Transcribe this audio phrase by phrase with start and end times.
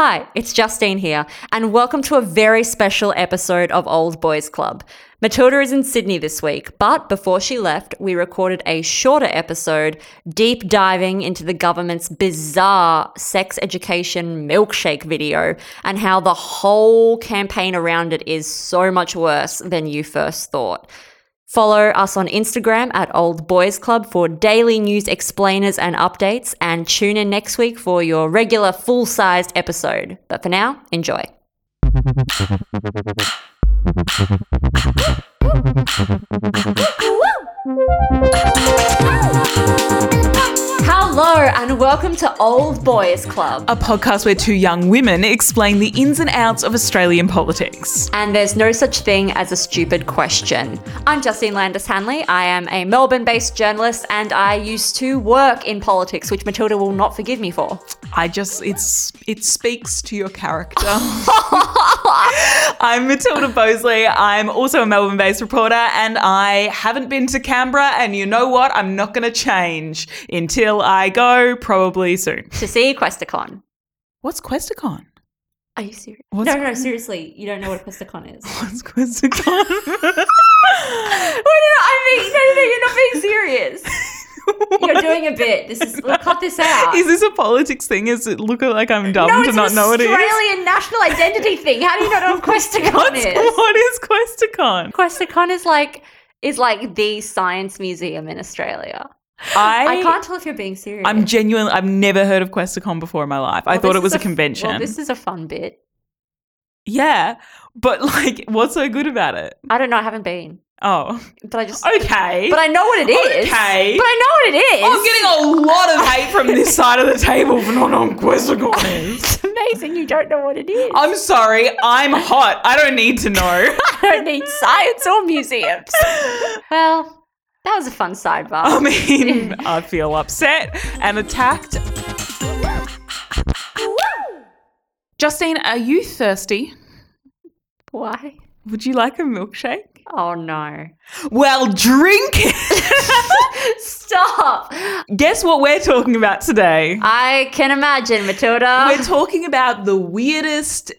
[0.00, 4.84] Hi, it's Justine here, and welcome to a very special episode of Old Boys Club.
[5.20, 10.00] Matilda is in Sydney this week, but before she left, we recorded a shorter episode
[10.28, 17.74] deep diving into the government's bizarre sex education milkshake video and how the whole campaign
[17.74, 20.88] around it is so much worse than you first thought.
[21.48, 26.86] Follow us on Instagram at Old Boys Club for daily news explainers and updates, and
[26.86, 30.18] tune in next week for your regular full sized episode.
[30.28, 31.24] But for now, enjoy.
[40.84, 43.64] Hello, and welcome to Old Boys Club.
[43.68, 48.10] a podcast where two young women explain the ins and outs of Australian politics.
[48.12, 50.80] And there's no such thing as a stupid question.
[51.06, 52.24] I'm Justine Landis Hanley.
[52.26, 56.76] I am a Melbourne based journalist and I used to work in politics, which Matilda
[56.76, 57.78] will not forgive me for.
[58.14, 60.86] I just it's it speaks to your character.
[62.80, 64.10] I'm Matilda Boseley.
[64.16, 67.92] I'm also a Melbourne-based reporter, and I haven't been to Canberra.
[67.96, 68.74] And you know what?
[68.74, 71.27] I'm not going to change until I go,
[71.60, 72.48] probably soon.
[72.50, 73.62] To see Questacon.
[74.20, 75.06] What's Questacon?
[75.76, 76.22] Are you serious?
[76.30, 77.34] What's no, no, seriously.
[77.36, 78.44] You don't know what a Questacon is.
[78.60, 79.46] What's Questacon?
[80.08, 84.14] Wait, no, I mean, no, no, no, you're not being serious.
[84.80, 85.68] You're doing a bit.
[85.68, 86.94] This is, we'll cut this out.
[86.94, 88.06] Is this a politics thing?
[88.06, 90.10] Is it look like I'm dumb no, to not know what it is?
[90.10, 91.82] Australian national identity thing.
[91.82, 93.34] How do you not know what Questacon What's, is?
[93.34, 94.92] what is Questacon?
[94.92, 96.02] Questacon is like
[96.40, 99.08] is like the science museum in Australia.
[99.54, 101.04] I, I can't tell if you're being serious.
[101.06, 101.70] I'm genuinely.
[101.72, 103.64] I've never heard of Questacon before in my life.
[103.66, 104.68] I thought it was a, a convention.
[104.68, 105.80] Well, this is a fun bit.
[106.86, 107.36] yeah,
[107.74, 109.54] but like, what's so good about it?
[109.70, 109.96] I don't know.
[109.98, 111.84] I haven't been, Oh, but I just.
[111.86, 112.48] okay.
[112.50, 113.46] But I know what it is.
[113.48, 113.96] Okay.
[113.96, 114.84] But I know what it is.
[114.84, 118.16] I'm getting a lot of hate from this side of the table for not knowing
[118.18, 119.22] Questacon is.
[119.22, 119.96] It's amazing.
[119.96, 120.90] You don't know what it is.
[120.94, 121.70] I'm sorry.
[121.82, 122.60] I'm hot.
[122.64, 123.40] I don't need to know.
[123.80, 125.90] I don't need science or museums.
[126.70, 127.24] well,
[127.64, 128.64] that was a fun sidebar.
[128.64, 131.78] I mean, I feel upset and attacked.
[135.18, 136.74] Justine, are you thirsty?
[137.90, 138.36] Why?
[138.66, 140.02] Would you like a milkshake?
[140.14, 140.86] Oh no!
[141.30, 143.78] Well, drink it.
[143.80, 144.72] Stop!
[145.14, 146.98] Guess what we're talking about today?
[147.02, 148.86] I can imagine, Matilda.
[148.88, 150.92] We're talking about the weirdest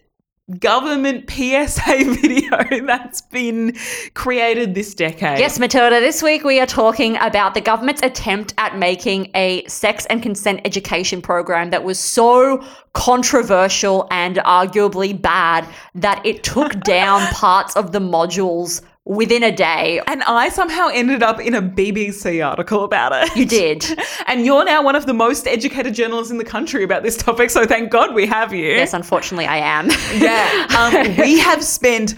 [0.58, 3.76] government PSA video that's been
[4.14, 5.38] created this decade.
[5.38, 10.06] Yes, Matilda, this week we are talking about the government's attempt at making a sex
[10.06, 17.20] and consent education program that was so controversial and arguably bad that it took down
[17.32, 20.00] parts of the modules within a day.
[20.06, 23.36] And I somehow ended up in a BBC article about it.
[23.36, 23.84] You did.
[24.26, 27.50] And you're now one of the most educated journalists in the country about this topic,
[27.50, 28.66] so thank God we have you.
[28.66, 29.88] Yes, unfortunately, I am.
[30.20, 30.66] Yeah.
[30.78, 32.14] Um, we have spent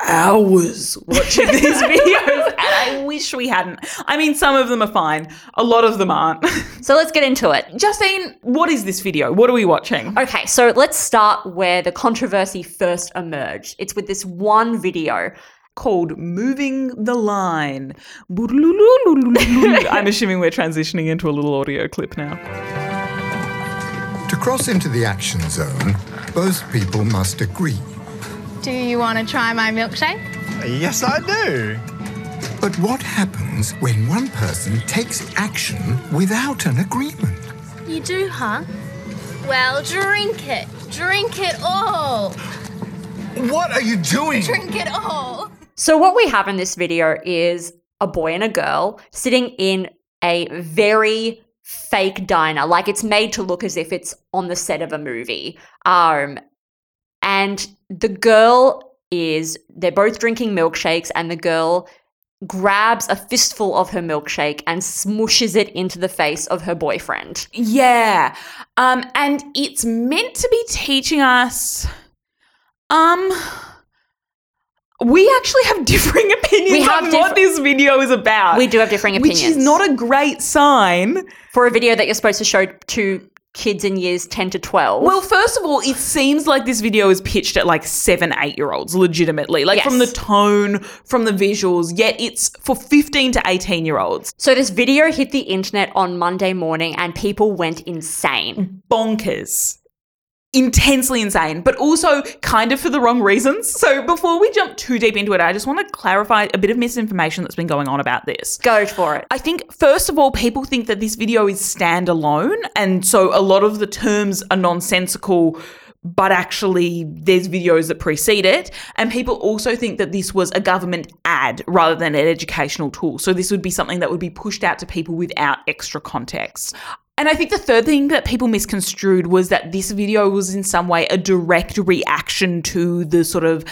[0.00, 3.80] hours watching these videos, and I wish we hadn't.
[4.06, 6.44] I mean, some of them are fine, a lot of them aren't.
[6.80, 7.66] so let's get into it.
[7.76, 9.32] Justine, what is this video?
[9.32, 10.16] What are we watching?
[10.16, 13.74] Okay, so let's start where the controversy first emerged.
[13.78, 15.32] It's with this one video.
[15.78, 17.94] Called Moving the Line.
[18.28, 22.34] I'm assuming we're transitioning into a little audio clip now.
[24.26, 25.96] To cross into the action zone,
[26.34, 27.78] both people must agree.
[28.60, 30.20] Do you want to try my milkshake?
[30.66, 31.78] Yes, I do.
[32.60, 35.78] But what happens when one person takes action
[36.12, 37.38] without an agreement?
[37.86, 38.64] You do, huh?
[39.46, 40.66] Well, drink it.
[40.90, 42.32] Drink it all.
[43.52, 44.42] What are you doing?
[44.42, 45.47] Drink it all.
[45.78, 49.88] So, what we have in this video is a boy and a girl sitting in
[50.24, 52.66] a very fake diner.
[52.66, 55.56] Like it's made to look as if it's on the set of a movie.
[55.86, 56.40] Um,
[57.22, 61.88] and the girl is, they're both drinking milkshakes, and the girl
[62.44, 67.46] grabs a fistful of her milkshake and smushes it into the face of her boyfriend.
[67.52, 68.34] Yeah.
[68.78, 71.86] Um, and it's meant to be teaching us.
[72.90, 73.30] Um.
[75.04, 78.58] We actually have differing opinions have on diff- what this video is about.
[78.58, 79.40] We do have differing opinions.
[79.42, 81.24] Which is not a great sign.
[81.52, 85.02] for a video that you're supposed to show to kids in years 10 to 12.
[85.02, 88.56] Well, first of all, it seems like this video is pitched at like seven, eight
[88.56, 89.64] year olds, legitimately.
[89.64, 94.32] Like from the tone, from the visuals, yet it's for 15 to 18 year olds.
[94.38, 98.82] So this video hit the internet on Monday morning and people went insane.
[98.90, 99.77] Bonkers.
[100.58, 103.70] Intensely insane, but also kind of for the wrong reasons.
[103.70, 106.70] So before we jump too deep into it, I just want to clarify a bit
[106.70, 108.58] of misinformation that's been going on about this.
[108.58, 109.24] Go for it.
[109.30, 112.56] I think, first of all, people think that this video is standalone.
[112.74, 115.60] And so a lot of the terms are nonsensical
[116.04, 118.70] but actually there's videos that precede it.
[118.96, 123.18] And people also think that this was a government ad rather than an educational tool.
[123.18, 126.74] So this would be something that would be pushed out to people without extra context.
[127.18, 130.62] And I think the third thing that people misconstrued was that this video was in
[130.62, 133.64] some way a direct reaction to the sort of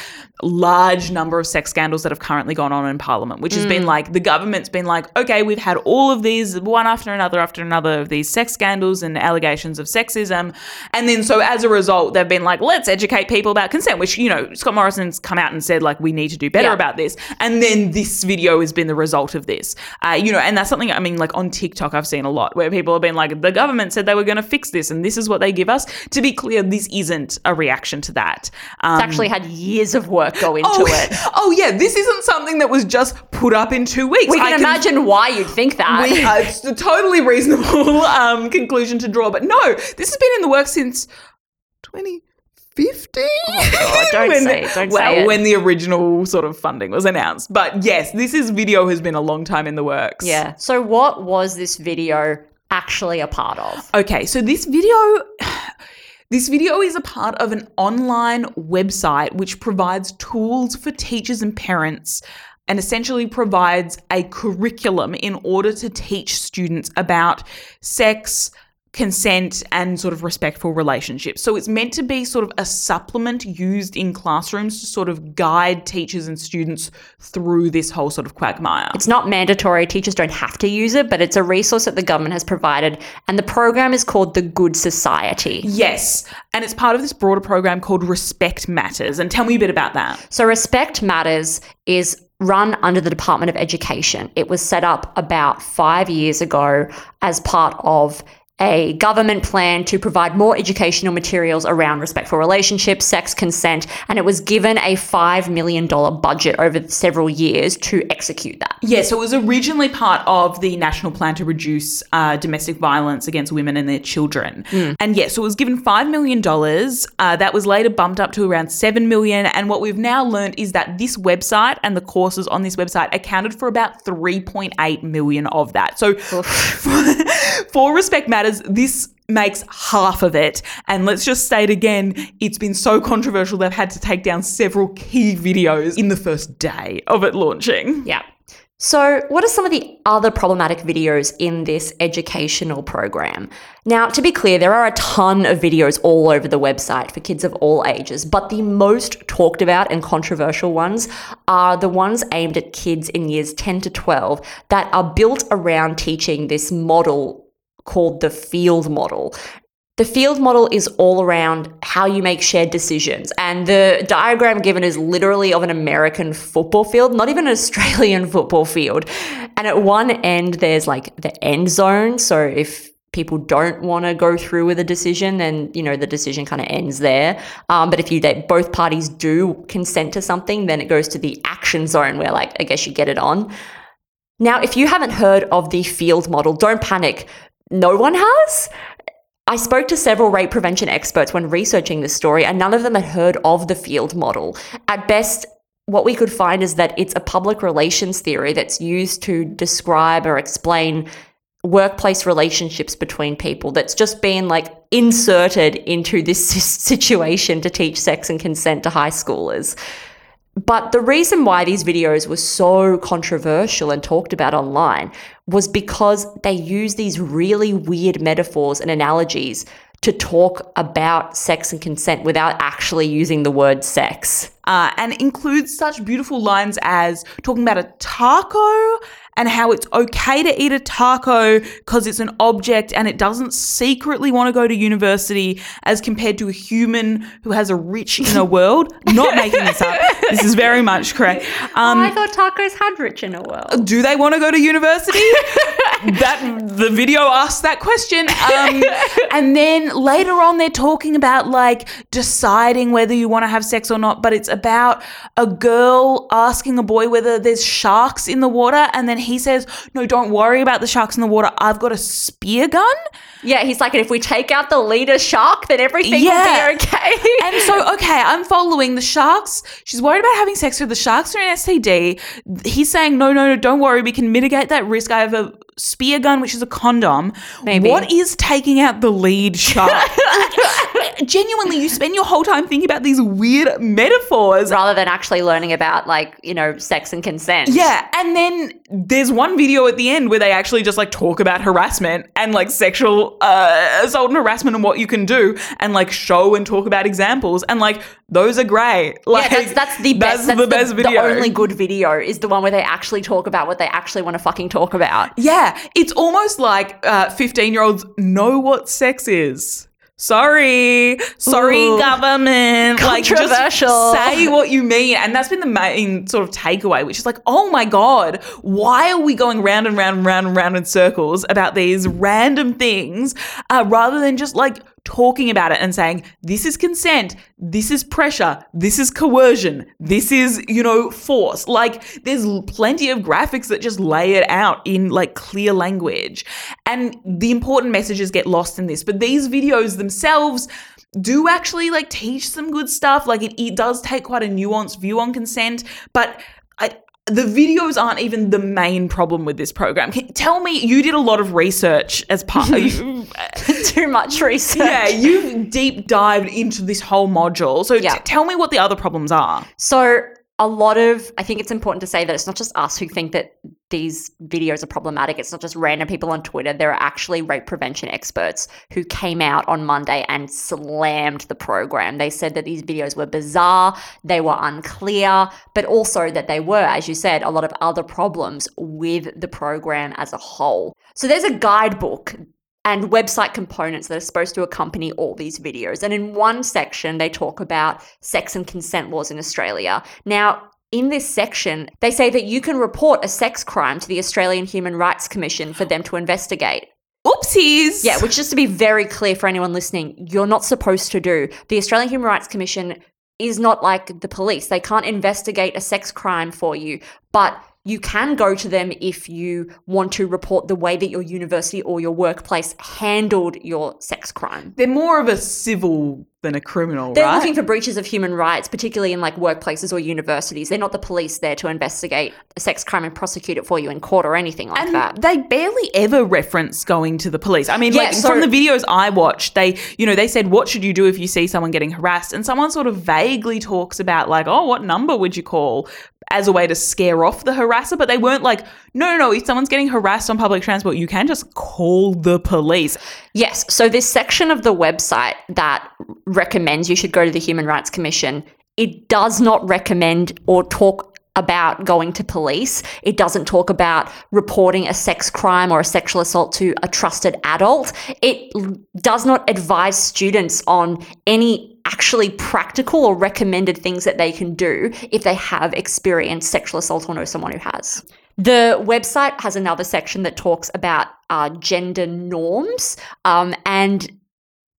[0.43, 3.87] large number of sex scandals that have currently gone on in Parliament, which has been
[3.87, 7.63] like the government's been like, okay, we've had all of these one after another after
[7.63, 10.55] another of these sex scandals and allegations of sexism.
[10.93, 14.19] And then so as a result, they've been like, let's educate people about consent, which,
[14.19, 16.75] you know, Scott Morrison's come out and said, like, we need to do better Yeah.
[16.75, 17.17] about this.
[17.41, 19.75] And then this video has been the result of this.
[20.03, 22.57] Uh, you know, and that's something, I mean, like on TikTok, I've seen a lot
[22.57, 25.05] where people have been like, the government said they were going to fix this and
[25.05, 25.87] this is what they give us.
[26.11, 28.51] To be clear, this isn't a reaction to that.
[28.81, 31.09] Um, It's actually had years of work go into oh, it.
[31.35, 34.31] oh, yeah, this isn't something that was just put up in two weeks.
[34.33, 36.09] We I can imagine why you'd think that.
[36.11, 39.31] we, uh, it's a totally reasonable um, conclusion to draw.
[39.31, 41.07] But no, this has been in the works since
[41.83, 42.87] 2015.
[43.49, 45.27] Oh, don't When- say it, don't well, say it.
[45.27, 47.53] when the original sort of funding was announced.
[47.53, 50.27] But yes, this is video has been a long time in the works.
[50.27, 50.55] yeah.
[50.57, 52.37] So what was this video
[52.71, 53.91] actually a part of?
[53.95, 55.23] Okay, so this video
[56.31, 61.57] this video is a part of an online website which provides tools for teachers and
[61.57, 62.23] parents
[62.69, 67.45] and essentially provides a curriculum in order to teach students about
[67.81, 68.51] sex,
[68.97, 71.43] consent and sort of respectful relationships.
[71.43, 75.35] So it's meant to be sort of a supplement used in classrooms to sort of
[75.35, 76.91] guide teachers and students
[77.21, 78.91] through this whole sort of quagmire.
[78.95, 79.87] It's not mandatory.
[79.87, 82.99] Teachers don't have to use it, but it's a resource that the government has provided.
[83.29, 85.61] And the program is called the Good Society.
[85.65, 89.19] Yes, and it's part of this broader program called Respect Matters.
[89.19, 90.27] And tell me a bit about that.
[90.31, 94.31] So, Respect Matters is run under the Department of Education.
[94.37, 96.89] It was set up about five years ago
[97.21, 98.23] as part of
[98.59, 104.25] a government plan to provide more educational materials around respectful relationships, sex consent, and it
[104.25, 108.77] was given a $5 million budget over several years to execute that.
[108.81, 113.29] Yeah, so it was originally part of the National Plan to Reduce uh, Domestic Violence
[113.29, 114.65] Against Women and Their Children.
[115.01, 116.41] And yeah, so it was given $5 million.
[117.19, 119.47] Uh, that was later bumped up to around 7 million.
[119.47, 123.15] And what we've now learned is that this website and the courses on this website
[123.15, 125.99] accounted for about 3.8 million of that.
[125.99, 126.15] So
[127.73, 130.63] for Respect Matters, this makes half of it.
[130.87, 134.89] And let's just state again, it's been so controversial they've had to take down several
[134.89, 138.07] key videos in the first day of it launching.
[138.07, 138.23] Yeah.
[138.79, 143.49] So, what are some of the other problematic videos in this educational program?
[143.87, 147.21] Now, to be clear, there are a ton of videos all over the website for
[147.21, 151.09] kids of all ages, but the most talked about and controversial ones
[151.49, 155.97] are the ones aimed at kids in years 10 to 12 that are built around
[155.97, 157.46] teaching this model
[157.87, 159.35] called the field model.
[159.97, 163.33] The field model is all around how you make shared decisions.
[163.39, 168.27] And the diagram given is literally of an American football field, not even an Australian
[168.27, 169.09] football field.
[169.57, 172.19] And at one end, there's like the end zone.
[172.19, 176.07] So if people don't want to go through with a decision, then, you know, the
[176.07, 177.43] decision kind of ends there.
[177.71, 181.19] Um, but if you, they, both parties do consent to something, then it goes to
[181.19, 183.51] the action zone where, like, I guess you get it on.
[184.39, 187.27] Now, if you haven't heard of the field model, don't panic.
[187.71, 188.71] No one has.
[189.49, 192.95] I spoke to several rape prevention experts when researching this story, and none of them
[192.95, 194.57] had heard of the field model.
[194.89, 195.47] At best,
[195.87, 200.27] what we could find is that it's a public relations theory that's used to describe
[200.27, 201.09] or explain
[201.63, 208.31] workplace relationships between people that's just been like inserted into this situation to teach sex
[208.31, 209.77] and consent to high schoolers.
[210.65, 215.13] But the reason why these videos were so controversial and talked about online
[215.47, 219.67] was because they use these really weird metaphors and analogies
[220.01, 224.51] to talk about sex and consent without actually using the word sex.
[224.67, 228.99] Uh, and includes such beautiful lines as talking about a taco
[229.37, 233.53] and how it's okay to eat a taco because it's an object and it doesn't
[233.53, 238.19] secretly want to go to university as compared to a human who has a rich
[238.19, 238.95] inner world.
[239.13, 239.99] Not making this up.
[240.31, 241.45] This is very much correct.
[241.75, 243.85] Um, I thought tacos had rich inner world.
[243.85, 245.19] do they want to go to university?
[246.05, 248.27] that the video asks that question.
[248.29, 248.83] Um,
[249.33, 253.91] and then later on, they're talking about like deciding whether you want to have sex
[253.91, 254.23] or not.
[254.23, 255.03] But it's about
[255.37, 259.67] a girl asking a boy whether there's sharks in the water, and then he says,
[259.95, 261.51] "No, don't worry about the sharks in the water.
[261.59, 262.97] I've got a spear gun."
[263.43, 266.69] Yeah, he's like, and if we take out the leader shark, then everything Yeah.
[266.69, 267.13] will be okay.
[267.47, 269.63] And so, okay, I'm following the sharks.
[269.85, 272.19] She's worried about having sex with the sharks or an STD.
[272.67, 274.03] He's saying, no, no, no, don't worry.
[274.03, 275.11] We can mitigate that risk.
[275.13, 277.33] I have a spear gun, which is a condom.
[277.63, 277.89] Maybe.
[277.89, 279.93] What is taking out the lead shark?
[281.25, 284.71] genuinely, you spend your whole time thinking about these weird metaphors.
[284.71, 287.71] Rather than actually learning about like, you know, sex and consent.
[287.71, 291.41] Yeah, and then there's one video at the end where they actually just like talk
[291.41, 295.93] about harassment and like sexual uh, assault and harassment and what you can do, and
[295.93, 299.19] like show and talk about examples, and like those are great.
[299.27, 300.47] Like yeah, that's, that's the best.
[300.47, 301.23] That's the best video.
[301.23, 304.23] The only good video is the one where they actually talk about what they actually
[304.23, 305.31] want to fucking talk about.
[305.39, 309.89] Yeah, it's almost like uh, 15 year olds know what sex is.
[310.19, 311.99] Sorry, sorry, Ooh.
[311.99, 312.99] government.
[312.99, 313.89] Controversial.
[313.89, 317.19] Like, just say what you mean, and that's been the main sort of takeaway, which
[317.19, 320.57] is like, oh my god, why are we going round and round and round and
[320.57, 323.35] round in circles about these random things,
[323.69, 328.05] uh, rather than just like talking about it and saying, this is consent, this is
[328.05, 331.67] pressure, this is coercion, this is, you know, force.
[331.67, 336.45] Like, there's plenty of graphics that just lay it out in like clear language.
[336.85, 339.03] And the important messages get lost in this.
[339.03, 340.69] But these videos themselves,
[341.21, 343.27] do actually like teach some good stuff.
[343.27, 346.39] Like it, it does take quite a nuanced view on consent, but
[347.27, 350.13] the videos aren't even the main problem with this program.
[350.13, 352.69] Can, tell me, you did a lot of research as part.
[352.69, 353.27] you,
[353.85, 354.79] Too much research.
[354.87, 357.85] yeah, you've deep dived into this whole module.
[357.85, 358.19] So t- Yeah.
[358.25, 359.67] tell me what the other problems are.
[359.77, 360.21] So
[360.59, 363.09] a lot of I think it's important to say that it's not just us who
[363.09, 363.57] think that
[363.91, 365.39] these videos are problematic.
[365.39, 366.73] It's not just random people on Twitter.
[366.73, 372.19] There are actually rape prevention experts who came out on Monday and slammed the program.
[372.19, 376.77] They said that these videos were bizarre, they were unclear, but also that they were,
[376.77, 380.97] as you said, a lot of other problems with the program as a whole.
[381.15, 382.35] So there's a guidebook
[382.85, 386.05] and website components that are supposed to accompany all these videos.
[386.05, 390.05] And in one section, they talk about sex and consent laws in Australia.
[390.25, 394.19] Now, in this section, they say that you can report a sex crime to the
[394.19, 396.87] Australian Human Rights Commission for them to investigate.
[397.27, 398.05] Oopsies.
[398.05, 401.49] Yeah, which just to be very clear for anyone listening, you're not supposed to do.
[401.69, 402.97] The Australian Human Rights Commission
[403.39, 404.69] is not like the police.
[404.69, 407.01] They can't investigate a sex crime for you,
[407.33, 411.23] but you can go to them if you want to report the way that your
[411.23, 414.75] university or your workplace handled your sex crime.
[414.77, 417.37] They're more of a civil than a criminal, They're right?
[417.39, 420.69] looking for breaches of human rights, particularly in like workplaces or universities.
[420.69, 423.91] They're not the police there to investigate a sex crime and prosecute it for you
[423.91, 425.23] in court or anything like and that.
[425.23, 427.69] they barely ever reference going to the police.
[427.69, 430.49] I mean, Yeah, like so- from the videos I watched, they, you know, they said,
[430.49, 433.59] "What should you do if you see someone getting harassed?" And someone sort of vaguely
[433.59, 435.89] talks about, like, "Oh, what number would you call?"
[436.33, 438.61] As a way to scare off the harasser, but they weren't like,
[438.95, 439.33] no, no, no.
[439.33, 442.99] If someone's getting harassed on public transport, you can just call the police.
[443.33, 443.65] Yes.
[443.73, 445.89] So this section of the website that
[446.27, 448.43] recommends you should go to the Human Rights Commission,
[448.77, 452.83] it does not recommend or talk about going to police.
[453.03, 457.37] It doesn't talk about reporting a sex crime or a sexual assault to a trusted
[457.45, 457.93] adult.
[458.23, 458.53] It
[458.97, 464.91] does not advise students on any actually practical or recommended things that they can do
[465.13, 468.05] if they have experienced sexual assault or know someone who has.
[468.37, 474.11] The website has another section that talks about uh, gender norms um, and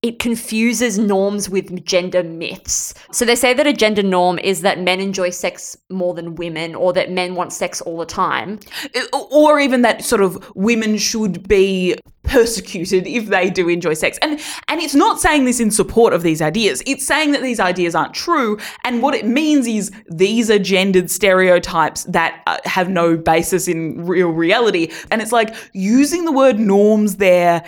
[0.08, 2.94] it confuses norms with gender myths.
[3.12, 6.76] So they say that a gender norm is that men enjoy sex more than women
[6.76, 8.60] or that men want sex all the time.
[9.32, 11.96] or even that sort of women should be
[12.28, 14.18] persecuted if they do enjoy sex.
[14.22, 16.84] And and it's not saying this in support of these ideas.
[16.86, 21.10] It's saying that these ideas aren't true and what it means is these are gendered
[21.10, 24.92] stereotypes that uh, have no basis in real reality.
[25.12, 27.66] And it's like using the word norms there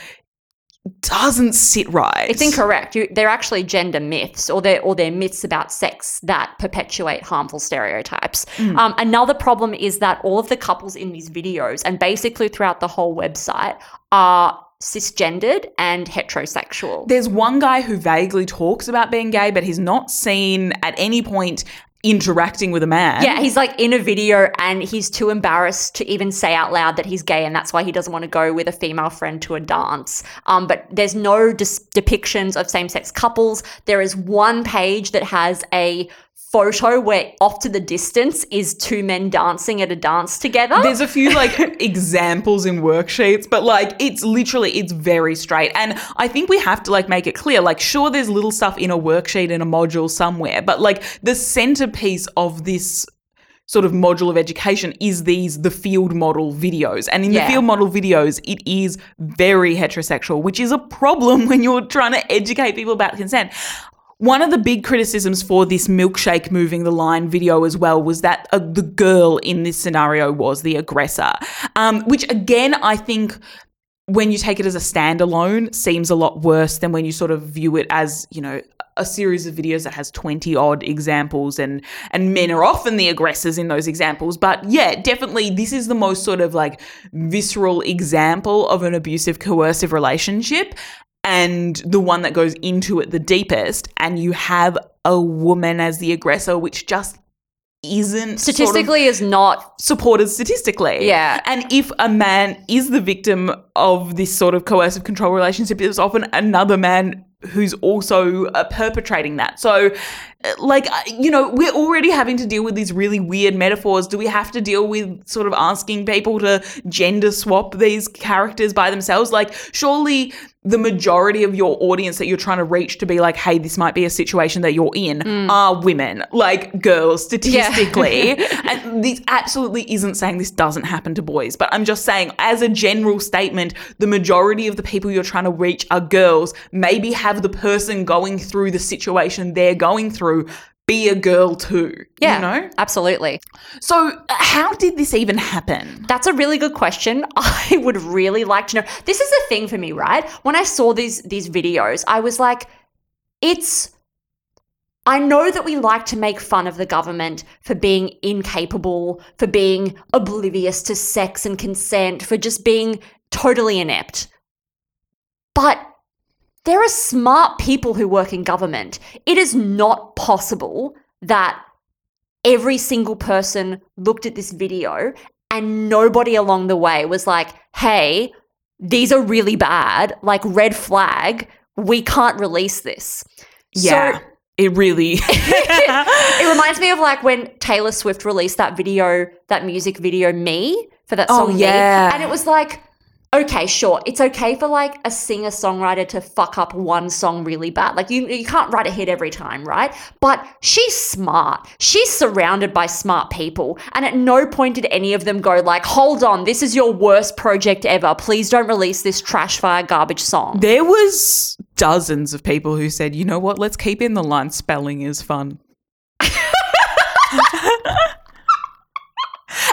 [1.01, 2.29] doesn't sit right.
[2.29, 2.95] It's incorrect.
[2.95, 7.59] You, they're actually gender myths, or they're or they're myths about sex that perpetuate harmful
[7.59, 8.45] stereotypes.
[8.59, 12.79] Um, another problem is that all of the couples in these videos, and basically throughout
[12.79, 13.79] the whole website,
[14.11, 17.05] are cisgendered and heterosexual.
[17.07, 21.21] There's one guy who vaguely talks about being gay, but he's not seen at any
[21.21, 21.65] point
[22.03, 23.23] interacting with a man.
[23.23, 26.95] Yeah, he's like in a video and he's too embarrassed to even say out loud
[26.95, 29.41] that he's gay, and that's why he doesn't want to go with a female friend
[29.43, 30.23] to a dance.
[30.45, 33.63] Um, but there's no dis- depictions of same sex couples.
[33.85, 36.09] There is one page that has a
[36.51, 40.79] photo where off to the distance is two men dancing at a dance together.
[40.81, 45.71] There's a few like examples in worksheets, but like it's literally it's very straight.
[45.75, 47.61] And I think we have to like make it clear.
[47.61, 51.35] Like, sure, there's little stuff in a worksheet in a module somewhere, but like the
[51.35, 53.05] centerpiece of this
[53.67, 57.07] sort of module of education is these the field model videos.
[57.11, 57.45] And in Yeah.
[57.45, 62.13] the field model videos, it is very heterosexual, which is a problem when you're trying
[62.13, 63.51] to educate people about consent.
[64.19, 68.19] One of the big criticisms for this milkshake moving the line video as well was
[68.19, 71.31] that uh, the girl in this scenario was the aggressor,
[71.77, 73.39] um, which again I think
[74.07, 77.31] when you take it as a standalone seems a lot worse than when you sort
[77.31, 78.61] of view it as you know
[78.97, 83.07] a series of videos that has 20 odd examples and and men are often the
[83.07, 84.35] aggressors in those examples.
[84.35, 86.81] But yeah definitely this is the most sort of like
[87.13, 90.75] visceral example of an abusive coercive relationship
[91.23, 95.97] and the one that goes into it the deepest and you have a woman as
[95.97, 97.17] the aggressor which just
[97.83, 99.79] isn't sort of- Statistically, is not.
[99.81, 101.07] supported statistically.
[101.07, 101.39] Yeah.
[101.45, 105.97] And if a man is the victim of this sort of coercive control relationship, there's
[105.99, 109.61] often another man who's also uh, perpetrating that.
[109.61, 109.91] So,
[110.43, 114.07] uh, like, uh, you know, we're already having to deal with these really weird metaphors.
[114.07, 118.73] Do we have to deal with sort of asking people to gender swap these characters
[118.73, 119.31] by themselves?
[119.31, 123.37] Like, surely the majority of your audience that you're trying to reach to be like,
[123.37, 125.49] hey, this might be a situation that you're in mm.
[125.49, 128.31] are women, like girls, statistically.
[128.65, 132.61] and this absolutely isn't saying this doesn't happen to boys, but I'm just saying, as
[132.61, 136.53] a general statement, the majority of the people you're trying to reach are girls.
[136.73, 140.47] Maybe have the person going through the situation they're going through
[140.89, 141.93] be a girl too.
[142.19, 142.69] Yeah, You know?
[142.79, 143.39] absolutely.
[143.79, 146.05] So, uh, how did this even happen?
[146.07, 147.25] That's a really good question.
[147.37, 148.87] I would really like to know.
[149.05, 150.27] This is the thing for me, right?
[150.43, 152.67] When I saw these these videos, I was like,
[153.39, 153.91] it's
[155.05, 159.47] I know that we like to make fun of the government for being incapable, for
[159.47, 164.27] being oblivious to sex and consent, for just being totally inept.
[165.53, 165.77] But
[166.69, 168.99] there are smart people who work in government.
[169.25, 171.59] It is not possible that
[172.45, 175.13] every single person looked at this video
[175.51, 178.31] and nobody along the way was like, hey,
[178.79, 183.23] these are really bad, like red flag, we can't release this.
[183.73, 184.19] Yeah.
[184.19, 184.25] So
[184.57, 185.13] it really.
[185.21, 190.87] it reminds me of like when Taylor Swift released that video, that music video, Me,
[191.07, 191.61] for that Oh, song, Me.
[191.61, 192.13] yeah.
[192.13, 192.83] And it was like,
[193.33, 197.69] okay, sure, it's okay for like a singer songwriter to fuck up one song really
[197.69, 197.95] bad.
[197.95, 199.93] Like you, you can't write a hit every time, right?
[200.19, 201.67] But she's smart.
[201.79, 203.77] She's surrounded by smart people.
[203.93, 206.91] And at no point did any of them go like, hold on, this is your
[206.91, 208.15] worst project ever.
[208.15, 210.59] Please don't release this trash fire garbage song.
[210.59, 213.57] There was dozens of people who said, "You know what?
[213.57, 214.51] Let's keep in the line.
[214.51, 215.59] Spelling is fun."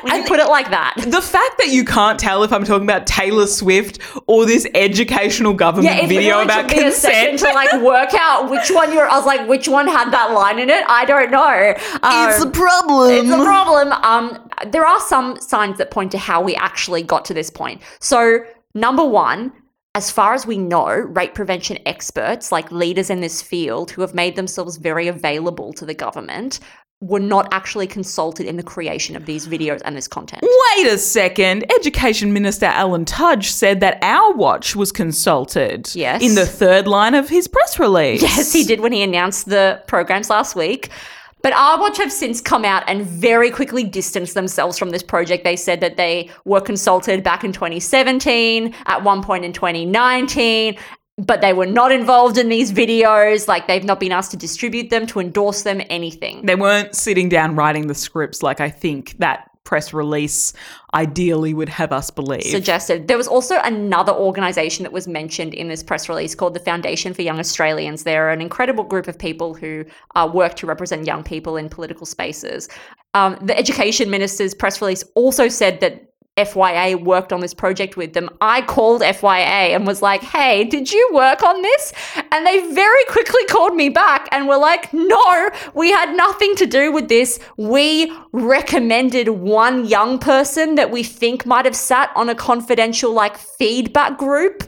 [0.07, 0.95] When you put it like that.
[0.97, 5.55] The fact that you can't tell if I'm talking about Taylor Swift or this educational
[5.55, 8.92] government Yeah, video really about took me a consent, to like work out which one
[8.92, 9.09] you're.
[9.09, 10.85] I was like, which one had that line in it?
[10.88, 11.75] I don't know.
[12.03, 13.11] Um, it's a problem.
[13.11, 13.92] it's a problem.
[13.92, 17.83] Um, there are some signs that point to how we actually got to this point.
[18.01, 19.53] So, number one,
[19.97, 24.14] as far as we know, rape prevention experts, like leaders in this field who have
[24.14, 26.61] made themselves very available to the government,
[27.01, 30.43] were not actually consulted in the creation of these videos and this content.
[30.43, 31.71] Wait a second.
[31.79, 35.95] Education Minister Alan Tudge said that Our Watch was consulted.
[35.95, 36.23] Yes.
[36.23, 38.23] In the third line of his press release.
[38.23, 40.91] Yes, he did when he announced the programs last week.
[41.43, 45.45] But our watch have since come out and very quickly distanced themselves from this project.
[45.45, 50.77] They said that they were consulted back in 2017, at one point in 2019,
[51.19, 53.49] but they were not involved in these videos.
[53.49, 56.45] Like they've not been asked to distribute them, to endorse them, anything.
[56.45, 60.53] They weren't sitting down writing the scripts like I think that press release
[60.95, 62.45] ideally would have us believe.
[62.45, 63.09] suggested.
[63.09, 67.13] There was also another organization that was mentioned in this press release called the Foundation
[67.13, 68.05] for Young Australians.
[68.05, 72.07] They're an incredible group of people who uh, work to represent young people in political
[72.07, 72.69] spaces.
[73.13, 76.06] Um, the education minister's press release also said that
[76.37, 78.29] FYA worked on this project with them.
[78.40, 81.92] I called FYA and was like, hey, did you work on this?
[82.31, 86.66] And they very quickly called me back and were like, no, we had nothing to
[86.66, 87.38] do with this.
[87.57, 93.38] We recommended one young person that we think might have sat on a confidential, like,
[93.38, 94.64] feedback group.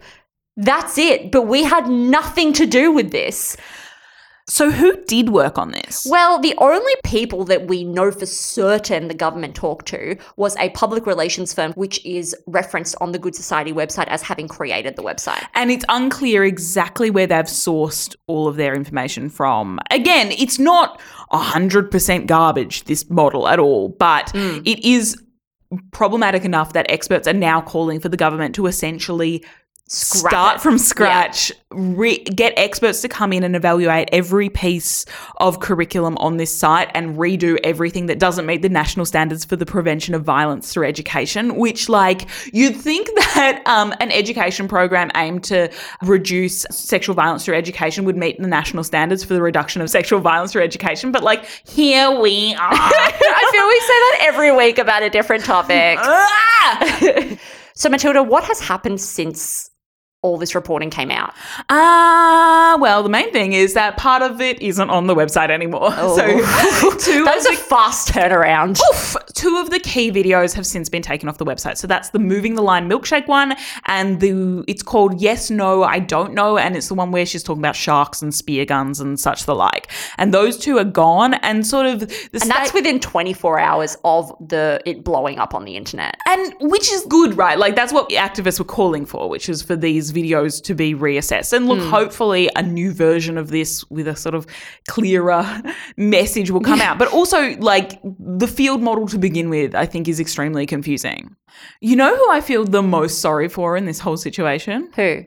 [0.57, 1.31] That's it.
[1.31, 3.57] But we had nothing to do with this.
[4.49, 6.07] So who did work on this?
[6.11, 10.71] Well, the only people that we know for certain the government talked to was a
[10.71, 15.03] public relations firm, which is referenced on the Good Society website as having created the
[15.03, 15.45] website.
[15.55, 19.79] and it's unclear exactly where they've sourced all of their information from.
[19.91, 21.01] Again, it's not
[21.33, 24.63] 100% garbage, this model at all, but mm.
[24.65, 25.23] it is
[25.91, 29.45] problematic enough that experts are now calling for the government to essentially
[29.91, 30.61] Scrap start it.
[30.61, 35.07] from scratch, re- get experts to come in and evaluate every piece
[35.39, 39.57] of curriculum on this site and redo everything that doesn't meet the national standards for
[39.57, 41.57] the prevention of violence through education.
[41.57, 45.71] Which, like, you'd think that um, an education program aimed to
[46.03, 50.21] reduce sexual violence through education would meet the national standards for the reduction of sexual
[50.21, 52.59] violence through education, but like, here we are.
[52.73, 55.99] I feel we say that every week about a different topic.
[56.71, 57.39] Ah!
[57.75, 59.68] So, Matilda, what has happened since
[60.23, 61.33] all this reporting came out?
[61.69, 65.93] Ah, well, the main thing is that part of it isn't on the website anymore.
[66.19, 66.27] So,
[66.99, 68.81] two That was of a the fast turnaround.
[68.91, 69.15] Oof.
[69.35, 71.77] Two of the key videos have since been taken off the website.
[71.77, 73.55] So that's the moving the line milkshake one,
[73.87, 77.43] and the it's called Yes No I Don't Know, and it's the one where she's
[77.43, 79.91] talking about sharks and spear guns and such the like.
[80.17, 84.33] And those two are gone, and sort of the And that's within 24 hours of
[84.41, 86.17] the it blowing up on the internet.
[86.27, 87.59] and which is good, right?
[87.59, 91.53] Like that's what activists were calling for, which is for these videos to be reassessed.
[91.53, 91.89] And look, hmm.
[91.89, 94.47] hopefully a new version of this with a sort of
[94.89, 95.63] clearer
[95.97, 96.99] message will come out.
[96.99, 101.35] But also, like the field model to begin with, I think is extremely confusing.
[101.81, 104.91] You know who I feel the most sorry for in this whole situation?
[104.97, 105.25] Who?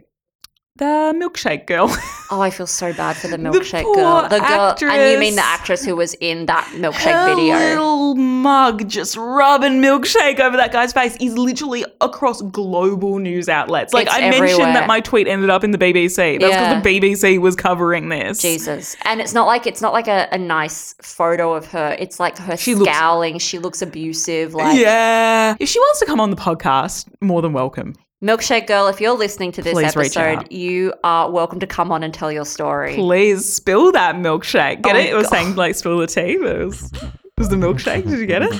[0.81, 1.95] The milkshake girl.
[2.31, 4.27] Oh, I feel so bad for the milkshake poor girl.
[4.29, 5.81] The girl, and you mean the actress.
[5.81, 7.55] actress who was in that milkshake video?
[7.55, 13.93] little mug just rubbing milkshake over that guy's face is literally across global news outlets.
[13.93, 16.39] Like It's I mentioned that my tweet ended up in the BBC.
[16.39, 16.79] That's Yeah.
[16.79, 18.41] the BBC was covering this.
[18.41, 21.95] Jesus, and it's not like it's not like a, a nice photo of her.
[21.99, 23.37] It's like her She looks- scowling.
[23.37, 24.55] she looks abusive.
[24.55, 25.55] Like Yeah.
[25.59, 27.93] If she wants to come on the podcast, more than welcome.
[28.23, 28.87] Milkshake girl.
[28.87, 32.31] If you're listening to this Please episode, you are welcome to come on and tell
[32.31, 32.95] your story.
[32.95, 34.81] Please spill that milkshake.
[34.83, 35.05] Get Oh it?
[35.07, 35.35] It was God.
[35.35, 37.01] saying like spill the tea, but it was, it
[37.37, 38.07] was the milkshake.
[38.07, 38.51] Did you get it?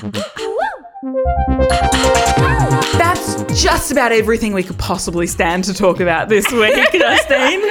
[2.98, 7.62] That's just about everything we could possibly stand to talk about this week, Justine.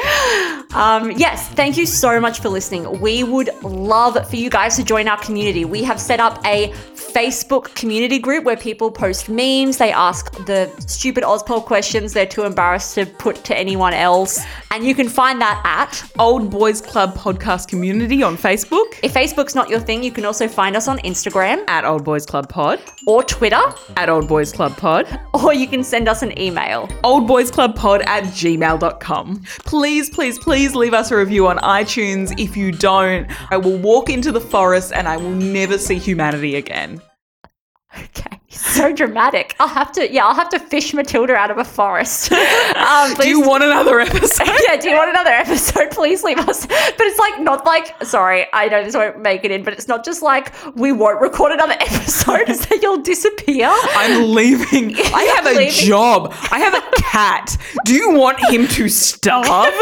[0.74, 3.00] Um, yes, thank you so much for listening.
[3.02, 5.66] We would love for you guys to join our community.
[5.66, 10.72] We have set up a Facebook community group where people post memes, they ask the
[10.88, 14.40] stupid Ozpol questions they're too embarrassed to put to anyone else.
[14.72, 19.56] And you can find that at, Old Boys Club podcast community on Facebook if Facebook's
[19.56, 22.80] not your thing, you can also find us on Instagram at Old Boys Club Pod,
[23.08, 23.62] or Twitter,
[23.98, 26.88] at Old Boys Club Pod, or you can send us an email.
[27.04, 29.42] oldboysclubpod at gmail.com.
[29.66, 32.34] Please, please, please leave us a review on iTunes.
[32.40, 36.56] If you don't, I will walk into the forest and I will never see humanity
[36.56, 37.02] again.
[37.98, 38.40] Okay.
[38.50, 39.56] So dramatic.
[39.60, 42.32] I'll have to, yeah, I'll have to fish Matilda out of a forest.
[42.32, 44.48] um, Do you want another episode?
[44.68, 45.90] yeah, do you want another episode?
[45.92, 46.66] Please leave us.
[46.66, 49.88] But it's like not like sorry, I know this won't make it in, but it's
[49.88, 53.70] not just like we won't record another episode, it's that you'll disappear.
[53.72, 54.96] I'm leaving.
[54.98, 55.72] I have a leaving.
[55.72, 56.34] job.
[56.52, 57.58] I have a cat.
[57.86, 59.74] Do you want him to starve?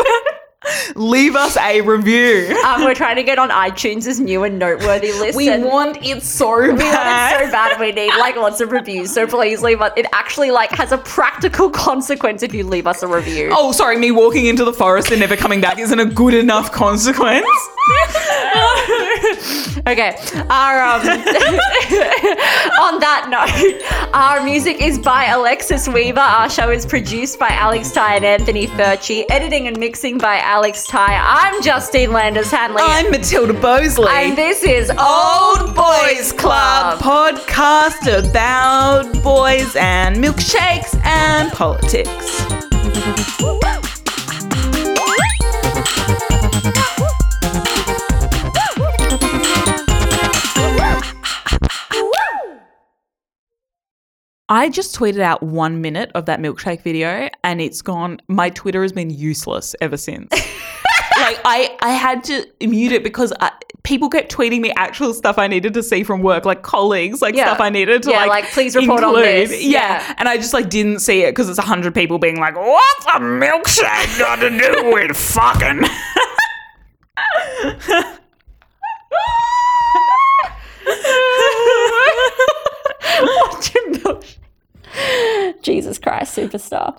[0.95, 2.57] Leave us a review.
[2.65, 5.37] Um, we're trying to get on iTunes' new and noteworthy list.
[5.37, 7.41] We and want it so we want bad.
[7.41, 7.79] it so bad.
[7.79, 9.13] We need like lots of reviews.
[9.13, 9.93] So please leave us.
[9.95, 13.51] It actually like has a practical consequence if you leave us a review.
[13.53, 16.71] Oh, sorry, me walking into the forest and never coming back isn't a good enough
[16.71, 17.47] consequence.
[19.87, 20.15] Okay.
[20.49, 26.19] Our um, on that note, our music is by Alexis Weaver.
[26.19, 29.23] Our show is produced by Alex Ty and Anthony Furchi.
[29.29, 31.15] Editing and mixing by Alex Ty.
[31.17, 32.81] I'm Justine Landis Hanley.
[32.85, 34.09] I'm Matilda Boseley.
[34.09, 42.68] and this is Old Boys Club podcast about boys and milkshakes and politics.
[54.59, 58.19] I just tweeted out one minute of that milkshake video and it's gone.
[58.27, 60.29] My Twitter has been useless ever since.
[60.33, 63.51] like I, I had to mute it because I,
[63.83, 67.35] people kept tweeting me actual stuff I needed to see from work, like colleagues, like
[67.35, 67.45] Yeah.
[67.45, 69.47] stuff I needed to Yeah, like, like, please report on include.
[69.49, 69.63] this.
[69.63, 69.79] Yeah.
[70.01, 70.15] Yeah.
[70.17, 73.05] and I just like didn't see it because it's a hundred people being like, "What's
[73.05, 75.85] a milkshake got to do with fucking?"
[85.61, 86.95] Jesus Christ, superstar.